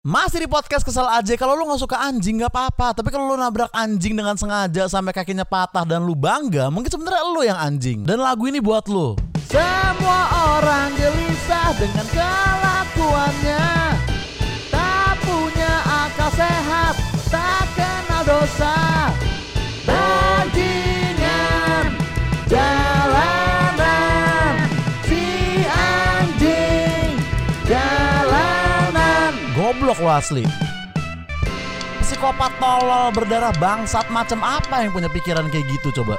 Masih 0.00 0.40
di 0.40 0.48
podcast 0.48 0.80
kesel 0.80 1.04
aja. 1.04 1.36
Kalau 1.36 1.52
lu 1.52 1.68
nggak 1.68 1.84
suka 1.84 2.00
anjing 2.00 2.40
nggak 2.40 2.48
apa-apa. 2.48 2.96
Tapi 2.96 3.12
kalau 3.12 3.28
lu 3.28 3.36
nabrak 3.36 3.68
anjing 3.76 4.16
dengan 4.16 4.32
sengaja 4.32 4.88
sampai 4.88 5.12
kakinya 5.12 5.44
patah 5.44 5.84
dan 5.84 6.08
lu 6.08 6.16
bangga 6.16 6.72
mungkin 6.72 6.88
sebenarnya 6.88 7.20
lu 7.28 7.44
yang 7.44 7.60
anjing. 7.60 8.00
Dan 8.08 8.24
lagu 8.24 8.48
ini 8.48 8.64
buat 8.64 8.88
lu. 8.88 9.20
Semua 9.44 10.56
orang 10.56 10.96
gelisah 10.96 11.76
dengan 11.76 12.06
kelakuannya 12.16 13.79
goblok 29.90 30.06
lo 30.06 30.10
asli. 30.14 30.44
Psikopat 31.98 32.54
tolol 32.62 33.10
berdarah 33.10 33.50
bangsat 33.58 34.06
macam 34.06 34.38
apa 34.46 34.86
yang 34.86 34.94
punya 34.94 35.10
pikiran 35.10 35.50
kayak 35.50 35.66
gitu 35.66 35.90
coba 36.02 36.14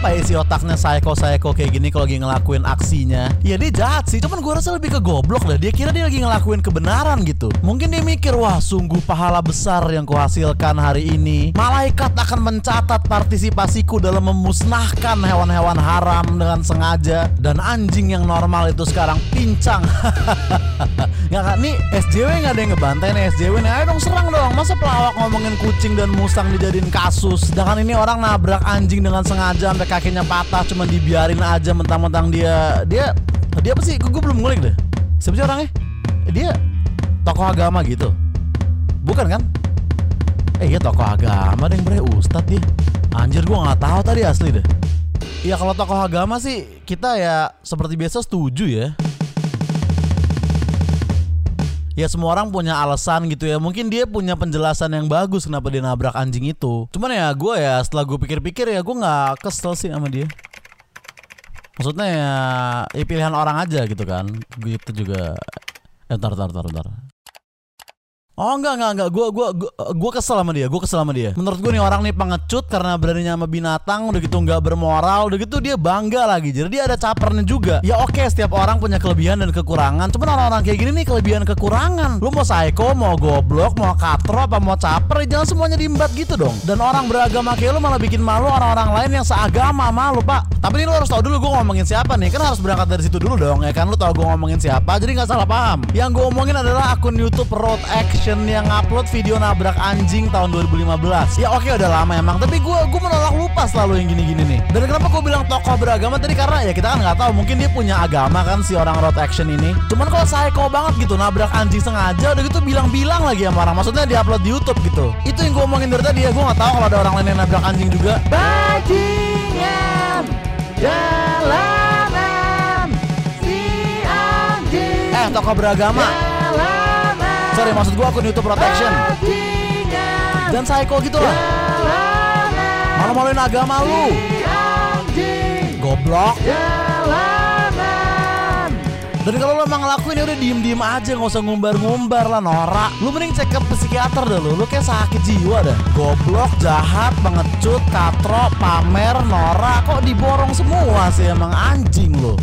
apa 0.00 0.16
isi 0.16 0.32
otaknya 0.32 0.80
psycho-psycho 0.80 1.52
kayak 1.52 1.76
gini 1.76 1.92
kalau 1.92 2.08
lagi 2.08 2.16
ngelakuin 2.16 2.64
aksinya? 2.64 3.28
Ya 3.44 3.60
dia 3.60 3.68
jahat 3.68 4.08
sih, 4.08 4.16
cuman 4.16 4.40
gue 4.40 4.52
rasa 4.56 4.72
lebih 4.72 4.96
ke 4.96 5.00
goblok 5.04 5.44
dah. 5.44 5.60
Dia 5.60 5.68
kira 5.68 5.92
dia 5.92 6.08
lagi 6.08 6.24
ngelakuin 6.24 6.64
kebenaran 6.64 7.20
gitu. 7.28 7.52
Mungkin 7.60 7.92
dia 7.92 8.00
mikir, 8.00 8.32
wah 8.32 8.56
sungguh 8.64 8.96
pahala 9.04 9.44
besar 9.44 9.84
yang 9.92 10.08
kuhasilkan 10.08 10.80
hari 10.80 11.04
ini. 11.04 11.52
Malaikat 11.52 12.16
akan 12.16 12.40
mencatat 12.40 13.04
partisipasiku 13.12 14.00
dalam 14.00 14.24
memusnahkan 14.24 15.20
hewan-hewan 15.20 15.76
haram 15.76 16.24
dengan 16.32 16.64
sengaja. 16.64 17.28
Dan 17.36 17.60
anjing 17.60 18.16
yang 18.16 18.24
normal 18.24 18.72
itu 18.72 18.88
sekarang 18.88 19.20
pincang. 19.36 19.84
Nggak 21.28 21.44
kan, 21.44 21.56
nih 21.60 21.76
SJW 21.92 22.28
nggak 22.40 22.52
ada 22.56 22.60
yang 22.64 22.72
ngebantai 22.72 23.08
nih 23.12 23.24
SJW 23.36 23.54
nih. 23.60 23.70
Ayo 23.70 23.84
dong 23.92 24.00
serang 24.00 24.32
dong. 24.32 24.39
Masa 24.60 24.76
pelawak 24.76 25.16
ngomongin 25.16 25.56
kucing 25.56 25.96
dan 25.96 26.12
musang 26.12 26.44
dijadiin 26.52 26.92
kasus. 26.92 27.48
Sedangkan 27.48 27.80
ini 27.80 27.96
orang 27.96 28.20
nabrak 28.20 28.60
anjing 28.68 29.00
dengan 29.00 29.24
sengaja 29.24 29.72
sampai 29.72 29.88
kakinya 29.88 30.20
patah 30.20 30.60
cuma 30.68 30.84
dibiarin 30.84 31.40
aja 31.40 31.72
mentang-mentang 31.72 32.28
dia 32.28 32.84
dia 32.84 33.16
dia 33.64 33.72
apa 33.72 33.80
sih? 33.80 33.96
Gue 33.96 34.20
belum 34.20 34.44
ngulik 34.44 34.60
deh. 34.60 34.76
Siapa 35.16 35.40
sih 35.40 35.44
orangnya? 35.48 35.68
Eh, 36.28 36.32
Dia 36.36 36.52
tokoh 37.24 37.48
agama 37.48 37.80
gitu. 37.88 38.12
Bukan 39.00 39.32
kan? 39.32 39.40
Eh 40.60 40.68
iya 40.68 40.76
tokoh 40.76 41.08
agama 41.08 41.64
deh 41.64 41.80
bener 41.80 42.04
ustad 42.12 42.44
dia. 42.44 42.60
Anjir 43.16 43.48
gue 43.48 43.56
nggak 43.56 43.80
tahu 43.80 44.00
tadi 44.04 44.28
asli 44.28 44.60
deh. 44.60 44.64
Ya 45.40 45.56
kalau 45.56 45.72
tokoh 45.72 46.04
agama 46.04 46.36
sih 46.36 46.68
kita 46.84 47.16
ya 47.16 47.48
seperti 47.64 47.96
biasa 47.96 48.20
setuju 48.20 48.68
ya. 48.68 48.92
Ya 52.00 52.08
semua 52.08 52.32
orang 52.32 52.48
punya 52.48 52.80
alasan 52.80 53.28
gitu 53.28 53.44
ya. 53.44 53.60
Mungkin 53.60 53.92
dia 53.92 54.08
punya 54.08 54.32
penjelasan 54.32 54.96
yang 54.96 55.04
bagus 55.04 55.44
Kenapa 55.44 55.68
dia 55.68 55.84
nabrak 55.84 56.16
anjing 56.16 56.48
itu. 56.48 56.88
Cuman 56.96 57.12
ya 57.12 57.28
gue 57.36 57.54
ya 57.60 57.76
setelah 57.84 58.08
gue 58.08 58.16
pikir-pikir 58.16 58.72
ya 58.72 58.80
Gue 58.80 58.96
gak 58.96 59.44
kesel 59.44 59.76
sih 59.76 59.92
sama 59.92 60.08
dia. 60.08 60.24
Maksudnya 61.76 62.06
ya, 62.08 62.32
ya 62.96 63.04
pilihan 63.04 63.36
orang 63.36 63.60
aja 63.60 63.84
gitu 63.84 64.08
kan. 64.08 64.24
Gitu 64.64 65.04
juga 65.04 65.36
Eh 66.08 66.16
ntar 66.16 66.32
ntar 66.34 66.48
ntar 66.48 66.66
ntar 66.72 67.09
Oh 68.40 68.56
enggak 68.56 68.80
enggak 68.80 68.90
enggak. 68.96 69.08
Gua 69.12 69.26
gua, 69.28 69.48
gua 69.92 70.10
kesel 70.16 70.40
sama 70.40 70.56
dia 70.56 70.64
gue 70.64 70.80
kesel 70.80 71.04
sama 71.04 71.12
dia. 71.12 71.36
Menurut 71.36 71.60
gue 71.60 71.76
nih 71.76 71.82
orang 71.84 72.00
nih 72.00 72.16
pengecut 72.16 72.64
karena 72.72 72.96
beraninya 72.96 73.36
sama 73.36 73.44
binatang 73.44 74.08
udah 74.08 74.16
gitu 74.16 74.40
nggak 74.40 74.60
bermoral 74.64 75.28
udah 75.28 75.36
gitu 75.36 75.60
dia 75.60 75.76
bangga 75.76 76.24
lagi. 76.24 76.48
Jadi 76.48 76.68
dia 76.72 76.88
ada 76.88 76.96
capernya 76.96 77.44
juga. 77.44 77.84
Ya 77.84 78.00
oke 78.00 78.16
setiap 78.24 78.56
orang 78.56 78.80
punya 78.80 78.96
kelebihan 78.96 79.44
dan 79.44 79.52
kekurangan. 79.52 80.08
Cuman 80.08 80.28
orang-orang 80.32 80.64
kayak 80.64 80.78
gini 80.80 80.90
nih 80.96 81.04
kelebihan 81.04 81.44
kekurangan. 81.44 82.16
Lu 82.24 82.32
mau 82.32 82.40
psycho 82.40 82.96
mau 82.96 83.12
goblok 83.20 83.76
mau 83.76 83.92
katro 83.92 84.40
apa 84.40 84.56
mau 84.56 84.80
caper 84.80 85.28
ya 85.28 85.36
jangan 85.36 85.46
semuanya 85.52 85.76
diembat 85.76 86.08
gitu 86.16 86.40
dong. 86.40 86.56
Dan 86.64 86.80
orang 86.80 87.12
beragama 87.12 87.52
kayak 87.60 87.76
lu 87.76 87.80
malah 87.84 88.00
bikin 88.00 88.24
malu 88.24 88.48
orang-orang 88.48 88.88
lain 88.96 89.20
yang 89.20 89.26
seagama 89.28 89.92
malu 89.92 90.24
pak. 90.24 90.48
Tapi 90.64 90.80
ini 90.80 90.88
lu 90.88 90.96
harus 90.96 91.12
tahu 91.12 91.20
dulu 91.28 91.44
gue 91.44 91.50
ngomongin 91.60 91.84
siapa 91.84 92.16
nih. 92.16 92.32
Kan 92.32 92.40
harus 92.40 92.56
berangkat 92.56 92.88
dari 92.88 93.02
situ 93.04 93.20
dulu 93.20 93.36
dong 93.36 93.68
ya 93.68 93.72
kan? 93.76 93.84
Lu 93.84 94.00
tahu 94.00 94.16
gue 94.16 94.24
ngomongin 94.24 94.56
siapa 94.56 94.96
jadi 94.96 95.20
nggak 95.20 95.28
salah 95.28 95.44
paham. 95.44 95.84
Yang 95.92 96.16
gue 96.16 96.24
omongin 96.32 96.56
adalah 96.56 96.96
akun 96.96 97.20
YouTube 97.20 97.52
Road 97.52 97.84
Action 97.92 98.29
yang 98.30 98.66
upload 98.70 99.10
video 99.10 99.42
nabrak 99.42 99.74
anjing 99.80 100.30
tahun 100.30 100.54
2015 100.54 101.42
ya 101.42 101.50
oke 101.50 101.66
udah 101.66 101.90
lama 101.90 102.14
emang 102.14 102.38
tapi 102.38 102.62
gue 102.62 102.78
gue 102.86 103.00
menolak 103.02 103.34
lupa 103.34 103.66
selalu 103.66 104.02
yang 104.02 104.14
gini-gini 104.14 104.42
nih. 104.46 104.60
Dan 104.70 104.86
kenapa 104.86 105.10
gue 105.10 105.22
bilang 105.24 105.42
tokoh 105.46 105.74
beragama? 105.78 106.18
Tadi 106.18 106.34
karena 106.38 106.62
ya 106.66 106.72
kita 106.74 106.94
kan 106.94 106.98
nggak 107.02 107.16
tahu 107.18 107.30
mungkin 107.34 107.58
dia 107.58 107.66
punya 107.70 108.02
agama 108.02 108.46
kan 108.46 108.62
si 108.62 108.78
orang 108.78 108.94
Road 109.02 109.18
Action 109.18 109.50
ini. 109.50 109.74
Cuman 109.90 110.06
kalau 110.06 110.26
psycho 110.26 110.70
banget 110.70 111.06
gitu 111.06 111.18
nabrak 111.18 111.50
anjing 111.50 111.82
sengaja 111.82 112.34
udah 112.34 112.42
gitu 112.46 112.60
bilang-bilang 112.62 113.26
lagi 113.26 113.46
sama 113.46 113.66
orang. 113.66 113.76
Maksudnya 113.78 114.04
di 114.06 114.14
upload 114.14 114.42
di 114.46 114.50
YouTube 114.54 114.78
gitu. 114.86 115.10
Itu 115.26 115.42
yang 115.42 115.58
gue 115.58 115.64
omongin 115.66 115.90
dari 115.90 116.04
tadi 116.06 116.20
ya 116.26 116.30
gue 116.30 116.42
nggak 116.42 116.58
tahu 116.58 116.70
kalau 116.78 116.86
ada 116.86 116.98
orang 117.02 117.14
lain 117.18 117.26
yang 117.34 117.38
nabrak 117.42 117.64
anjing 117.66 117.90
juga. 117.90 118.22
Bajingan 118.30 120.22
jalanan 120.78 122.08
si 123.42 123.58
anjing. 124.06 125.10
Eh 125.10 125.26
tokoh 125.34 125.54
beragama 125.58 126.29
sorry 127.56 127.72
maksud 127.74 127.94
gue 127.94 128.06
akun 128.06 128.24
YouTube 128.26 128.46
Protection 128.46 128.92
dan 130.50 130.62
psycho 130.66 130.96
gitu 131.02 131.18
lah 131.18 131.36
malu-maluin 133.02 133.38
agama 133.38 133.76
lu 133.86 134.04
goblok 135.80 136.36
dan 139.20 139.36
kalau 139.36 139.52
lo 139.52 139.68
emang 139.68 139.84
ngelakuin 139.84 140.16
ya 140.16 140.24
udah 140.24 140.38
diem-diem 140.40 140.80
aja 140.80 141.12
nggak 141.12 141.28
usah 141.28 141.44
ngumbar-ngumbar 141.44 142.24
lah 142.24 142.40
norak. 142.40 142.88
Lu 143.04 143.12
mending 143.12 143.36
cek 143.36 143.52
ke 143.52 143.60
psikiater 143.68 144.24
dah 144.24 144.40
lu, 144.40 144.56
lu 144.56 144.64
kayak 144.64 144.88
sakit 144.88 145.20
jiwa 145.28 145.60
dah. 145.60 145.76
Goblok, 145.92 146.48
jahat, 146.56 147.12
pengecut, 147.20 147.84
katro, 147.92 148.48
pamer, 148.56 149.20
norak, 149.28 149.84
kok 149.84 150.00
diborong 150.08 150.56
semua 150.56 151.12
sih 151.12 151.28
emang 151.28 151.52
anjing 151.52 152.16
lo. 152.16 152.40